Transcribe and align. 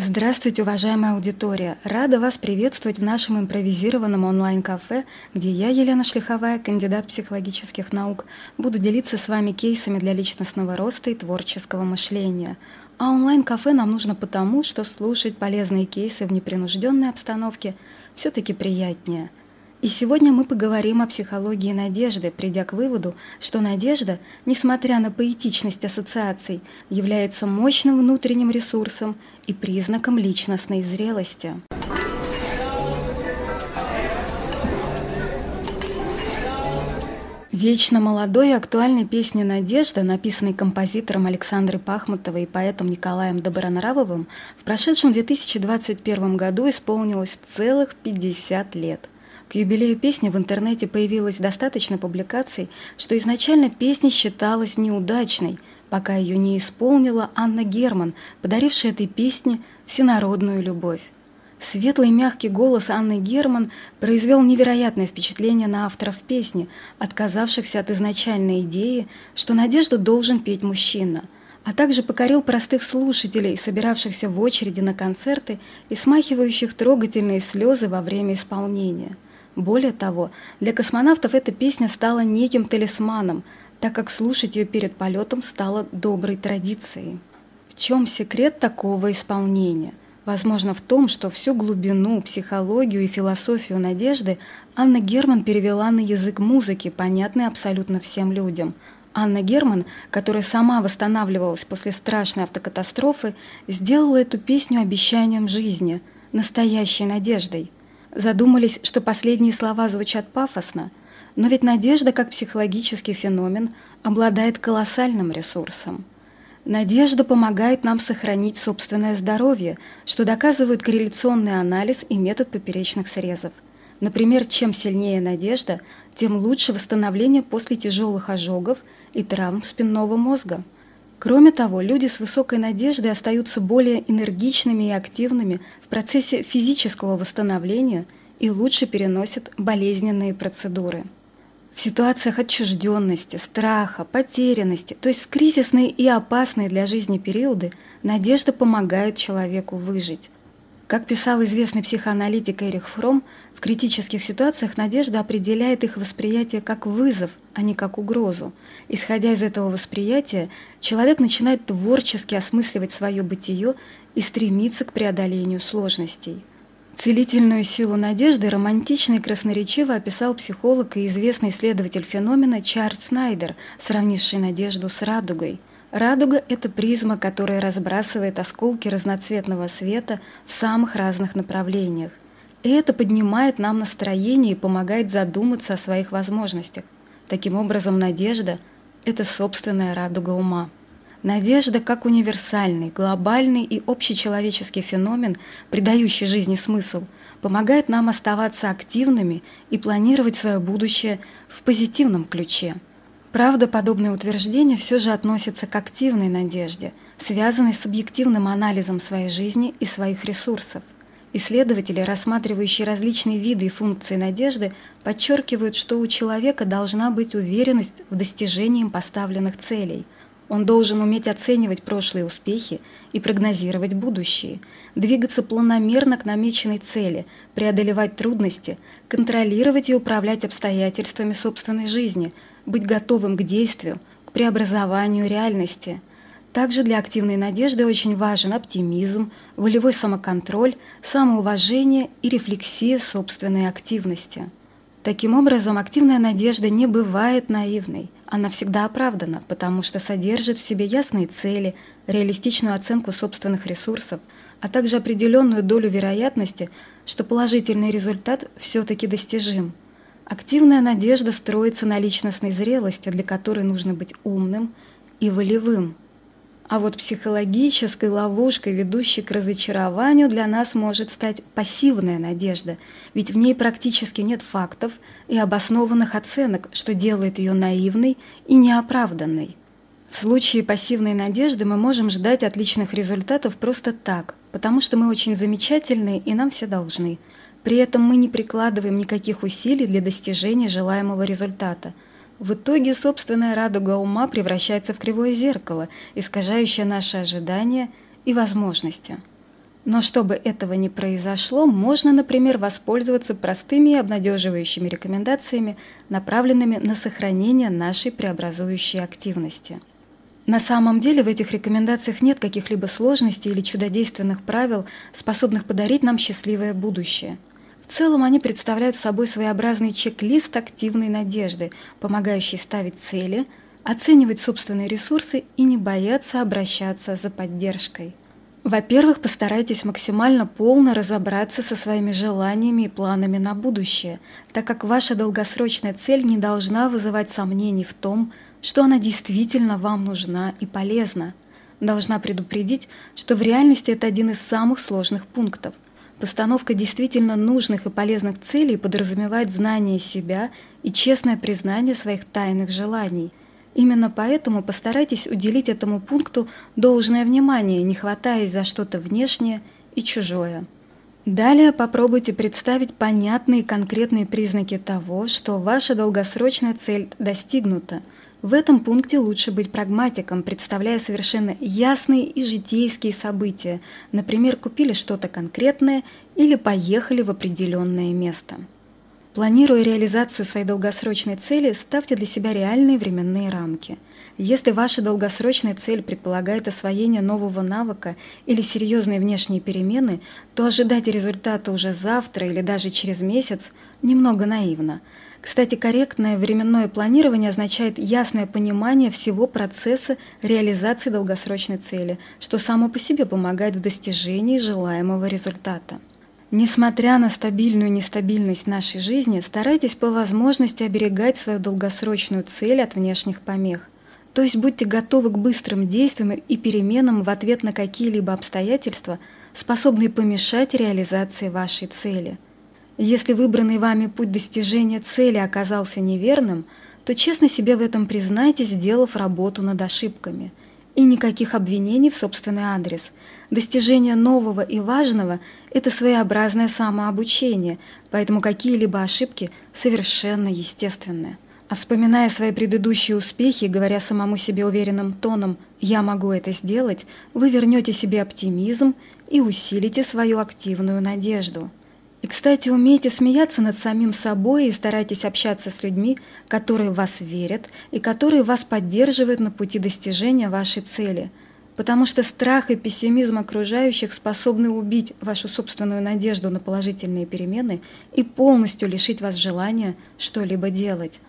Здравствуйте, 0.00 0.62
уважаемая 0.62 1.14
аудитория! 1.14 1.76
Рада 1.84 2.20
вас 2.20 2.38
приветствовать 2.38 2.98
в 2.98 3.02
нашем 3.02 3.38
импровизированном 3.40 4.24
онлайн-кафе, 4.24 5.04
где 5.34 5.50
я, 5.50 5.68
Елена 5.68 6.04
Шлиховая, 6.04 6.58
кандидат 6.58 7.08
психологических 7.08 7.92
наук, 7.92 8.24
буду 8.56 8.78
делиться 8.78 9.18
с 9.18 9.28
вами 9.28 9.52
кейсами 9.52 9.98
для 9.98 10.12
личностного 10.12 10.76
роста 10.76 11.10
и 11.10 11.14
творческого 11.14 11.82
мышления. 11.82 12.56
А 12.98 13.10
онлайн-кафе 13.10 13.72
нам 13.72 13.90
нужно 13.90 14.14
потому, 14.14 14.62
что 14.62 14.84
слушать 14.84 15.36
полезные 15.36 15.84
кейсы 15.84 16.26
в 16.26 16.32
непринужденной 16.32 17.10
обстановке 17.10 17.74
все-таки 18.18 18.52
приятнее– 18.52 19.30
и 19.80 19.86
сегодня 19.86 20.32
мы 20.32 20.42
поговорим 20.42 21.02
о 21.02 21.06
психологии 21.06 21.72
надежды, 21.72 22.32
придя 22.32 22.64
к 22.64 22.72
выводу, 22.72 23.14
что 23.38 23.60
надежда, 23.60 24.18
несмотря 24.44 24.98
на 24.98 25.12
поэтичность 25.12 25.84
ассоциаций, 25.84 26.60
является 26.90 27.46
мощным 27.46 28.00
внутренним 28.00 28.50
ресурсом 28.50 29.14
и 29.46 29.54
признаком 29.54 30.18
личностной 30.18 30.82
зрелости. 30.82 31.54
Вечно 37.60 37.98
молодой 37.98 38.50
и 38.50 38.52
актуальной 38.52 39.04
песни 39.04 39.42
«Надежда», 39.42 40.04
написанной 40.04 40.54
композитором 40.54 41.26
Александрой 41.26 41.80
Пахмутовой 41.80 42.44
и 42.44 42.46
поэтом 42.46 42.88
Николаем 42.88 43.42
Добронравовым, 43.42 44.28
в 44.56 44.62
прошедшем 44.62 45.12
2021 45.12 46.36
году 46.36 46.68
исполнилось 46.68 47.36
целых 47.44 47.96
50 47.96 48.76
лет– 48.76 49.08
к 49.48 49.54
юбилею 49.54 49.98
песни 49.98 50.28
в 50.28 50.36
интернете 50.36 50.86
появилось 50.86 51.38
достаточно 51.38 51.96
публикаций, 51.96 52.68
что 52.98 53.16
изначально 53.16 53.70
песня 53.70 54.10
считалась 54.10 54.76
неудачной, 54.76 55.58
пока 55.88 56.14
ее 56.14 56.36
не 56.36 56.58
исполнила 56.58 57.30
Анна 57.34 57.64
Герман, 57.64 58.12
подарившая 58.42 58.92
этой 58.92 59.06
песне 59.06 59.62
всенародную 59.86 60.62
любовь. 60.62 61.00
Светлый 61.60 62.10
мягкий 62.10 62.48
голос 62.48 62.88
Анны 62.88 63.18
Герман 63.18 63.72
произвел 64.00 64.42
невероятное 64.42 65.06
впечатление 65.06 65.68
на 65.68 65.86
авторов 65.86 66.18
песни, 66.20 66.68
отказавшихся 66.98 67.80
от 67.80 67.90
изначальной 67.90 68.60
идеи, 68.60 69.08
что 69.34 69.54
надежду 69.54 69.98
должен 69.98 70.40
петь 70.40 70.62
мужчина, 70.62 71.24
а 71.64 71.72
также 71.72 72.02
покорил 72.02 72.42
простых 72.42 72.82
слушателей, 72.82 73.56
собиравшихся 73.56 74.28
в 74.28 74.40
очереди 74.40 74.80
на 74.80 74.94
концерты 74.94 75.58
и 75.88 75.94
смахивающих 75.94 76.74
трогательные 76.74 77.40
слезы 77.40 77.88
во 77.88 78.02
время 78.02 78.34
исполнения– 78.34 79.16
более 79.58 79.90
того, 79.90 80.30
для 80.60 80.72
космонавтов 80.72 81.34
эта 81.34 81.50
песня 81.50 81.88
стала 81.88 82.20
неким 82.20 82.64
талисманом, 82.64 83.42
так 83.80 83.92
как 83.92 84.08
слушать 84.08 84.54
ее 84.54 84.64
перед 84.64 84.94
полетом 84.94 85.42
стало 85.42 85.88
доброй 85.90 86.36
традицией. 86.36 87.18
В 87.68 87.74
чем 87.74 88.06
секрет 88.06 88.60
такого 88.60 89.10
исполнения? 89.10 89.94
Возможно, 90.28 90.74
в 90.74 90.82
том, 90.82 91.08
что 91.08 91.30
всю 91.30 91.54
глубину, 91.54 92.20
психологию 92.20 93.00
и 93.00 93.06
философию 93.06 93.78
надежды 93.78 94.36
Анна 94.76 95.00
Герман 95.00 95.42
перевела 95.42 95.90
на 95.90 96.00
язык 96.00 96.38
музыки, 96.38 96.90
понятный 96.90 97.46
абсолютно 97.46 97.98
всем 97.98 98.30
людям. 98.30 98.74
Анна 99.14 99.40
Герман, 99.40 99.86
которая 100.10 100.42
сама 100.42 100.82
восстанавливалась 100.82 101.64
после 101.64 101.92
страшной 101.92 102.44
автокатастрофы, 102.44 103.34
сделала 103.68 104.20
эту 104.20 104.36
песню 104.36 104.82
обещанием 104.82 105.48
жизни, 105.48 106.02
настоящей 106.32 107.06
надеждой– 107.06 107.72
Задумались, 108.14 108.80
что 108.82 109.00
последние 109.00 109.52
слова 109.52 109.88
звучат 109.88 110.32
пафосно, 110.32 110.90
но 111.36 111.48
ведь 111.48 111.62
надежда 111.62 112.12
как 112.12 112.30
психологический 112.30 113.12
феномен 113.12 113.74
обладает 114.02 114.58
колоссальным 114.58 115.30
ресурсом. 115.30 116.04
Надежда 116.68 117.24
помогает 117.24 117.82
нам 117.82 117.98
сохранить 117.98 118.58
собственное 118.58 119.14
здоровье, 119.14 119.78
что 120.04 120.26
доказывают 120.26 120.82
корреляционный 120.82 121.58
анализ 121.58 122.04
и 122.10 122.18
метод 122.18 122.50
поперечных 122.50 123.08
срезов. 123.08 123.54
Например, 124.00 124.44
чем 124.44 124.74
сильнее 124.74 125.22
надежда, 125.22 125.80
тем 126.14 126.36
лучше 126.36 126.74
восстановление 126.74 127.42
после 127.42 127.76
тяжелых 127.76 128.28
ожогов 128.28 128.76
и 129.14 129.22
травм 129.22 129.62
спинного 129.62 130.18
мозга. 130.18 130.62
Кроме 131.18 131.52
того, 131.52 131.80
люди 131.80 132.04
с 132.04 132.20
высокой 132.20 132.58
надеждой 132.58 133.12
остаются 133.12 133.62
более 133.62 134.04
энергичными 134.06 134.88
и 134.88 134.92
активными 134.92 135.62
в 135.82 135.88
процессе 135.88 136.42
физического 136.42 137.16
восстановления 137.16 138.04
и 138.40 138.50
лучше 138.50 138.84
переносят 138.84 139.50
болезненные 139.56 140.34
процедуры. 140.34 141.04
В 141.78 141.80
ситуациях 141.80 142.40
отчужденности, 142.40 143.36
страха, 143.36 144.04
потерянности, 144.04 144.96
то 145.00 145.08
есть 145.08 145.22
в 145.22 145.28
кризисные 145.28 145.88
и 145.88 146.08
опасные 146.08 146.68
для 146.68 146.86
жизни 146.86 147.18
периоды, 147.18 147.70
надежда 148.02 148.52
помогает 148.52 149.14
человеку 149.14 149.76
выжить. 149.76 150.28
Как 150.88 151.06
писал 151.06 151.40
известный 151.44 151.84
психоаналитик 151.84 152.64
Эрих 152.64 152.88
Фром, 152.88 153.22
в 153.54 153.60
критических 153.60 154.24
ситуациях 154.24 154.76
надежда 154.76 155.20
определяет 155.20 155.84
их 155.84 155.96
восприятие 155.96 156.62
как 156.62 156.84
вызов, 156.84 157.30
а 157.54 157.62
не 157.62 157.76
как 157.76 157.96
угрозу. 157.96 158.52
Исходя 158.88 159.32
из 159.32 159.44
этого 159.44 159.70
восприятия, 159.70 160.48
человек 160.80 161.20
начинает 161.20 161.64
творчески 161.66 162.34
осмысливать 162.34 162.90
свое 162.90 163.22
бытие 163.22 163.76
и 164.16 164.20
стремиться 164.20 164.84
к 164.84 164.92
преодолению 164.92 165.60
сложностей. 165.60 166.42
Целительную 166.98 167.62
силу 167.62 167.96
надежды 167.96 168.50
романтично 168.50 169.14
и 169.14 169.18
красноречиво 169.20 169.94
описал 169.94 170.34
психолог 170.34 170.96
и 170.96 171.06
известный 171.06 171.50
исследователь 171.50 172.02
феномена 172.02 172.60
Чарльз 172.60 173.06
Снайдер, 173.06 173.54
сравнивший 173.78 174.40
надежду 174.40 174.88
с 174.88 175.02
радугой. 175.02 175.60
Радуга– 175.92 176.42
это 176.48 176.68
призма, 176.68 177.16
которая 177.16 177.60
разбрасывает 177.60 178.38
осколки 178.38 178.88
разноцветного 178.88 179.68
света 179.68 180.20
в 180.44 180.50
самых 180.50 180.96
разных 180.96 181.34
направлениях– 181.34 182.10
и 182.62 182.70
это 182.70 182.92
поднимает 182.92 183.58
нам 183.58 183.78
настроение 183.78 184.52
и 184.52 184.56
помогает 184.56 185.10
задуматься 185.10 185.74
о 185.74 185.78
своих 185.78 186.12
возможностях. 186.12 186.84
Таким 187.28 187.54
образом, 187.56 187.98
надежда– 187.98 188.58
это 189.04 189.24
собственная 189.24 189.94
радуга 189.94 190.30
ума. 190.30 190.70
Надежда 191.22 191.80
как 191.80 192.04
универсальный, 192.04 192.90
глобальный 192.94 193.64
и 193.64 193.82
общечеловеческий 193.86 194.82
феномен, 194.82 195.36
придающий 195.70 196.26
жизни 196.26 196.54
смысл, 196.54 197.02
помогает 197.42 197.88
нам 197.88 198.08
оставаться 198.08 198.70
активными 198.70 199.42
и 199.70 199.78
планировать 199.78 200.36
свое 200.36 200.60
будущее 200.60 201.18
в 201.48 201.62
позитивном 201.62 202.24
ключе. 202.24 202.76
Правда, 203.32 203.66
подобное 203.66 204.12
утверждение 204.12 204.76
все 204.76 204.98
же 204.98 205.10
относится 205.10 205.66
к 205.66 205.74
активной 205.74 206.28
надежде, 206.28 206.92
связанной 207.18 207.74
с 207.74 207.84
объективным 207.84 208.46
анализом 208.46 209.00
своей 209.00 209.28
жизни 209.28 209.74
и 209.80 209.84
своих 209.84 210.24
ресурсов– 210.24 210.82
Исследователи, 211.34 212.00
рассматривающие 212.00 212.86
различные 212.86 213.38
виды 213.38 213.66
и 213.66 213.68
функции 213.68 214.16
надежды, 214.16 214.72
подчеркивают, 215.04 215.76
что 215.76 215.98
у 215.98 216.06
человека 216.06 216.64
должна 216.64 217.10
быть 217.10 217.34
уверенность 217.34 217.96
в 218.08 218.14
достижении 218.14 218.80
им 218.80 218.90
поставленных 218.90 219.58
целей. 219.58 220.06
Он 220.48 220.64
должен 220.64 221.00
уметь 221.00 221.28
оценивать 221.28 221.82
прошлые 221.82 222.24
успехи 222.24 222.80
и 223.12 223.20
прогнозировать 223.20 223.92
будущие, 223.92 224.60
двигаться 224.94 225.42
планомерно 225.42 226.16
к 226.16 226.24
намеченной 226.24 226.78
цели, 226.78 227.26
преодолевать 227.54 228.16
трудности, 228.16 228.78
контролировать 229.08 229.90
и 229.90 229.94
управлять 229.94 230.44
обстоятельствами 230.44 231.32
собственной 231.32 231.86
жизни, 231.86 232.32
быть 232.64 232.86
готовым 232.86 233.36
к 233.36 233.42
действию, 233.42 234.00
к 234.24 234.32
преобразованию 234.32 235.28
реальности– 235.28 236.00
также 236.52 236.82
для 236.82 236.98
активной 236.98 237.36
надежды 237.36 237.86
очень 237.86 238.16
важен 238.16 238.52
оптимизм, 238.52 239.30
волевой 239.56 239.92
самоконтроль, 239.92 240.74
самоуважение 241.02 242.10
и 242.22 242.28
рефлексия 242.28 242.98
собственной 242.98 243.68
активности. 243.68 244.50
Таким 245.02 245.34
образом, 245.38 245.78
активная 245.78 246.18
надежда 246.18 246.68
не 246.70 246.86
бывает 246.86 247.48
наивной. 247.48 248.10
Она 248.30 248.50
всегда 248.50 248.84
оправдана, 248.84 249.42
потому 249.48 249.82
что 249.82 249.98
содержит 249.98 250.58
в 250.58 250.66
себе 250.66 250.84
ясные 250.84 251.26
цели, 251.26 251.74
реалистичную 252.06 252.74
оценку 252.74 253.10
собственных 253.10 253.66
ресурсов, 253.66 254.20
а 254.60 254.68
также 254.68 254.98
определенную 254.98 255.62
долю 255.62 255.88
вероятности, 255.88 256.68
что 257.06 257.24
положительный 257.24 257.90
результат 257.90 258.50
все-таки 258.58 259.06
достижим. 259.06 259.72
Активная 260.26 260.82
надежда 260.82 261.32
строится 261.32 261.86
на 261.86 261.98
личностной 261.98 262.50
зрелости, 262.50 263.08
для 263.08 263.24
которой 263.24 263.64
нужно 263.64 263.94
быть 263.94 264.12
умным 264.24 264.74
и 265.20 265.30
волевым– 265.30 265.96
а 266.68 266.78
вот 266.78 266.98
психологической 266.98 268.10
ловушкой, 268.10 268.74
ведущей 268.74 269.22
к 269.22 269.30
разочарованию, 269.30 270.28
для 270.28 270.46
нас 270.46 270.74
может 270.74 271.10
стать 271.10 271.42
пассивная 271.54 272.18
надежда, 272.18 272.76
ведь 273.14 273.30
в 273.30 273.38
ней 273.38 273.54
практически 273.54 274.20
нет 274.20 274.42
фактов 274.42 274.92
и 275.28 275.38
обоснованных 275.38 276.14
оценок, 276.14 276.68
что 276.72 276.92
делает 276.92 277.38
ее 277.38 277.54
наивной 277.54 278.18
и 278.46 278.56
неоправданной. 278.56 279.56
В 280.10 280.16
случае 280.16 280.62
пассивной 280.62 281.14
надежды 281.14 281.64
мы 281.64 281.76
можем 281.76 282.10
ждать 282.10 282.42
отличных 282.42 282.94
результатов 282.94 283.56
просто 283.56 283.92
так, 283.92 284.34
потому 284.52 284.80
что 284.80 284.96
мы 284.96 285.08
очень 285.08 285.36
замечательные 285.36 286.18
и 286.18 286.34
нам 286.34 286.50
все 286.50 286.66
должны. 286.66 287.18
При 287.62 287.76
этом 287.76 288.02
мы 288.02 288.16
не 288.16 288.28
прикладываем 288.28 288.96
никаких 288.96 289.42
усилий 289.42 289.86
для 289.86 290.00
достижения 290.00 290.68
желаемого 290.68 291.22
результата. 291.22 291.92
В 292.38 292.54
итоге 292.54 292.94
собственная 292.94 293.54
радуга 293.56 293.96
ума 293.96 294.28
превращается 294.28 294.94
в 294.94 294.98
кривое 294.98 295.32
зеркало, 295.32 295.88
искажающее 296.14 296.86
наши 296.86 297.16
ожидания 297.16 297.90
и 298.24 298.32
возможности. 298.32 299.18
Но 299.84 300.02
чтобы 300.02 300.34
этого 300.34 300.74
не 300.74 300.88
произошло, 300.88 301.66
можно, 301.66 302.12
например, 302.12 302.58
воспользоваться 302.58 303.34
простыми 303.34 303.90
и 303.90 303.96
обнадеживающими 303.96 304.88
рекомендациями, 304.88 305.76
направленными 306.10 306.76
на 306.76 306.94
сохранение 306.94 307.70
нашей 307.70 308.12
преобразующей 308.12 309.00
активности. 309.00 309.80
На 310.46 310.60
самом 310.60 311.00
деле 311.00 311.22
в 311.22 311.28
этих 311.28 311.52
рекомендациях 311.52 312.22
нет 312.22 312.38
каких-либо 312.38 312.86
сложностей 312.86 313.50
или 313.50 313.60
чудодейственных 313.62 314.42
правил, 314.42 314.84
способных 315.12 315.64
подарить 315.64 316.02
нам 316.02 316.18
счастливое 316.18 316.72
будущее. 316.72 317.38
В 317.88 317.92
целом 317.92 318.22
они 318.22 318.38
представляют 318.38 318.96
собой 318.96 319.26
своеобразный 319.26 319.92
чек-лист 319.92 320.54
активной 320.58 321.08
надежды, 321.08 321.70
помогающий 322.00 322.58
ставить 322.58 322.98
цели, 322.98 323.46
оценивать 323.82 324.40
собственные 324.40 324.88
ресурсы 324.88 325.44
и 325.56 325.62
не 325.62 325.78
бояться 325.78 326.42
обращаться 326.42 327.16
за 327.16 327.30
поддержкой. 327.30 328.14
Во-первых, 328.62 329.20
постарайтесь 329.20 329.84
максимально 329.84 330.46
полно 330.46 330.92
разобраться 330.92 331.62
со 331.62 331.76
своими 331.76 332.12
желаниями 332.12 332.82
и 332.82 332.88
планами 332.88 333.38
на 333.38 333.54
будущее, 333.54 334.20
так 334.52 334.66
как 334.66 334.84
ваша 334.84 335.14
долгосрочная 335.14 335.94
цель 335.94 336.24
не 336.24 336.36
должна 336.36 336.90
вызывать 336.90 337.30
сомнений 337.30 337.84
в 337.84 337.94
том, 337.94 338.34
что 338.60 338.84
она 338.84 338.98
действительно 338.98 339.78
вам 339.78 340.04
нужна 340.04 340.52
и 340.60 340.66
полезна. 340.66 341.32
Должна 341.80 342.18
предупредить, 342.18 342.86
что 343.16 343.34
в 343.34 343.40
реальности 343.40 343.92
это 343.92 344.06
один 344.06 344.28
из 344.28 344.40
самых 344.40 344.78
сложных 344.78 345.26
пунктов. 345.26 345.72
Постановка 346.20 346.74
действительно 346.74 347.36
нужных 347.36 347.86
и 347.86 347.90
полезных 347.90 348.40
целей 348.40 348.76
подразумевает 348.76 349.50
знание 349.50 349.98
себя 349.98 350.50
и 350.82 350.90
честное 350.90 351.36
признание 351.36 351.94
своих 351.94 352.24
тайных 352.24 352.70
желаний– 352.70 353.32
Именно 353.78 354.10
поэтому 354.10 354.62
постарайтесь 354.62 355.28
уделить 355.28 355.68
этому 355.68 356.00
пункту 356.00 356.48
должное 356.74 357.24
внимание, 357.24 357.84
не 357.84 357.94
хватаясь 357.94 358.50
за 358.50 358.64
что-то 358.64 358.98
внешнее 358.98 359.60
и 359.94 360.02
чужое. 360.02 360.64
Далее 361.26 361.72
попробуйте 361.72 362.32
представить 362.32 362.92
понятные 362.92 363.62
конкретные 363.62 364.26
признаки 364.26 364.78
того, 364.78 365.28
что 365.28 365.58
ваша 365.58 365.94
долгосрочная 365.94 366.74
цель 366.74 367.08
достигнута. 367.20 368.02
В 368.40 368.54
этом 368.54 368.80
пункте 368.80 369.18
лучше 369.18 369.50
быть 369.50 369.72
прагматиком, 369.72 370.44
представляя 370.44 371.00
совершенно 371.00 371.56
ясные 371.60 372.24
и 372.24 372.44
житейские 372.44 373.12
события, 373.12 373.80
например, 374.12 374.56
купили 374.56 374.92
что-то 374.92 375.26
конкретное 375.26 376.04
или 376.36 376.54
поехали 376.54 377.22
в 377.22 377.30
определенное 377.30 378.12
место. 378.12 378.56
Планируя 379.38 379.84
реализацию 379.84 380.44
своей 380.44 380.66
долгосрочной 380.66 381.36
цели, 381.36 381.72
ставьте 381.72 382.16
для 382.16 382.26
себя 382.26 382.52
реальные 382.52 382.98
временные 382.98 383.50
рамки. 383.50 383.96
Если 384.36 384.72
ваша 384.72 385.00
долгосрочная 385.00 385.76
цель 385.76 386.02
предполагает 386.02 386.66
освоение 386.66 387.22
нового 387.22 387.62
навыка 387.62 388.16
или 388.46 388.62
серьезные 388.62 389.20
внешние 389.20 389.60
перемены, 389.60 390.20
то 390.56 390.66
ожидать 390.66 391.06
результата 391.06 391.70
уже 391.70 391.94
завтра 391.94 392.48
или 392.48 392.62
даже 392.62 392.90
через 392.90 393.20
месяц 393.20 393.70
немного 394.02 394.44
наивно. 394.44 395.02
Кстати, 395.40 395.76
корректное 395.76 396.36
временное 396.36 396.88
планирование 396.88 397.50
означает 397.50 397.96
ясное 397.96 398.46
понимание 398.46 399.12
всего 399.12 399.46
процесса 399.46 400.16
реализации 400.42 401.10
долгосрочной 401.10 401.78
цели, 401.78 402.18
что 402.40 402.58
само 402.58 402.88
по 402.88 402.98
себе 402.98 403.24
помогает 403.24 403.76
в 403.76 403.80
достижении 403.80 404.58
желаемого 404.58 405.26
результата. 405.26 406.00
Несмотря 406.50 407.18
на 407.18 407.28
стабильную 407.28 407.92
нестабильность 407.92 408.66
нашей 408.66 409.00
жизни, 409.00 409.40
старайтесь 409.40 409.94
по 409.94 410.10
возможности 410.10 410.82
оберегать 410.82 411.36
свою 411.36 411.58
долгосрочную 411.58 412.42
цель 412.42 412.80
от 412.80 412.94
внешних 412.94 413.42
помех. 413.42 413.90
То 414.32 414.40
есть 414.40 414.56
будьте 414.56 414.86
готовы 414.86 415.28
к 415.28 415.36
быстрым 415.36 415.86
действиям 415.86 416.30
и 416.30 416.56
переменам 416.56 417.22
в 417.22 417.28
ответ 417.28 417.62
на 417.62 417.72
какие-либо 417.72 418.32
обстоятельства, 418.32 419.18
способные 419.52 420.08
помешать 420.08 420.72
реализации 420.72 421.50
вашей 421.50 421.86
цели. 421.86 422.38
Если 422.96 423.34
выбранный 423.34 423.76
вами 423.76 424.06
путь 424.06 424.32
достижения 424.32 425.00
цели 425.00 425.36
оказался 425.36 426.00
неверным, 426.00 426.64
то 427.04 427.14
честно 427.14 427.48
себе 427.48 427.76
в 427.76 427.82
этом 427.82 428.06
признайтесь, 428.06 428.68
сделав 428.68 429.16
работу 429.16 429.60
над 429.62 429.82
ошибками– 429.82 430.50
и 430.98 431.02
никаких 431.02 431.54
обвинений 431.54 432.10
в 432.10 432.16
собственный 432.16 432.64
адрес. 432.64 433.12
Достижение 433.52 434.16
нового 434.16 434.62
и 434.62 434.80
важного– 434.80 435.38
это 435.70 435.90
своеобразное 435.90 436.66
самообучение, 436.66 437.78
поэтому 438.10 438.40
какие-либо 438.40 439.00
ошибки 439.00 439.52
совершенно 439.72 440.48
естественны. 440.48 441.38
А 441.68 441.76
вспоминая 441.76 442.28
свои 442.30 442.50
предыдущие 442.50 443.16
успехи, 443.16 443.66
говоря 443.66 444.00
самому 444.00 444.36
себе 444.36 444.66
уверенным 444.66 445.12
тоном 445.12 445.56
«я 445.78 446.02
могу 446.02 446.32
это 446.32 446.50
сделать», 446.50 447.06
вы 447.32 447.48
вернете 447.48 447.92
себе 447.92 448.20
оптимизм 448.20 448.96
и 449.30 449.40
усилите 449.40 450.02
свою 450.02 450.40
активную 450.40 451.00
надежду. 451.00 451.70
И, 452.20 452.26
кстати, 452.26 452.68
умейте 452.68 453.10
смеяться 453.10 453.62
над 453.62 453.78
самим 453.78 454.12
собой 454.12 454.66
и 454.66 454.72
старайтесь 454.72 455.24
общаться 455.24 455.70
с 455.70 455.82
людьми, 455.82 456.18
которые 456.48 456.90
в 456.90 456.94
вас 456.94 457.20
верят 457.20 457.68
и 457.92 458.00
которые 458.00 458.42
вас 458.42 458.64
поддерживают 458.64 459.38
на 459.38 459.50
пути 459.50 459.78
достижения 459.78 460.48
вашей 460.48 460.82
цели. 460.82 461.30
Потому 461.76 462.06
что 462.06 462.24
страх 462.24 462.72
и 462.72 462.76
пессимизм 462.76 463.38
окружающих 463.38 464.12
способны 464.12 464.68
убить 464.68 465.12
вашу 465.20 465.48
собственную 465.48 466.02
надежду 466.02 466.50
на 466.50 466.58
положительные 466.58 467.24
перемены 467.24 467.82
и 468.12 468.24
полностью 468.24 468.88
лишить 468.88 469.20
вас 469.20 469.36
желания 469.36 469.94
что-либо 470.18 470.70
делать. 470.70 471.20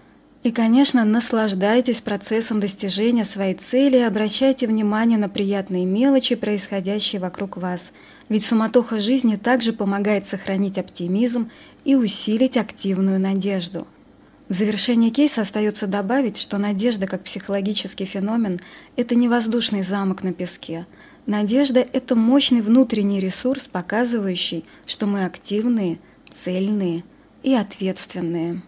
И, 0.41 0.51
конечно, 0.51 1.03
наслаждайтесь 1.03 1.99
процессом 1.99 2.61
достижения 2.61 3.25
своей 3.25 3.55
цели 3.55 3.97
и 3.97 4.01
обращайте 4.01 4.67
внимание 4.67 5.19
на 5.19 5.27
приятные 5.27 5.85
мелочи, 5.85 6.35
происходящие 6.35 7.19
вокруг 7.21 7.57
вас. 7.57 7.91
Ведь 8.29 8.45
суматоха 8.45 8.99
жизни 8.99 9.35
также 9.35 9.73
помогает 9.73 10.27
сохранить 10.27 10.77
оптимизм 10.77 11.49
и 11.83 11.95
усилить 11.95 12.57
активную 12.57 13.19
надежду. 13.19 13.87
В 14.47 14.53
завершение 14.53 15.11
кейса 15.11 15.41
остается 15.41 15.87
добавить, 15.87 16.37
что 16.37 16.57
надежда 16.57 17.07
как 17.07 17.23
психологический 17.23 18.05
феномен– 18.05 18.59
это 18.95 19.15
не 19.15 19.27
воздушный 19.27 19.83
замок 19.83 20.23
на 20.23 20.33
песке. 20.33 20.87
Надежда– 21.25 21.79
это 21.93 22.15
мощный 22.15 22.61
внутренний 22.61 23.19
ресурс, 23.19 23.67
показывающий, 23.71 24.65
что 24.87 25.05
мы 25.05 25.25
активные, 25.25 25.99
цельные 26.31 27.03
и 27.43 27.53
ответственные. 27.53 28.61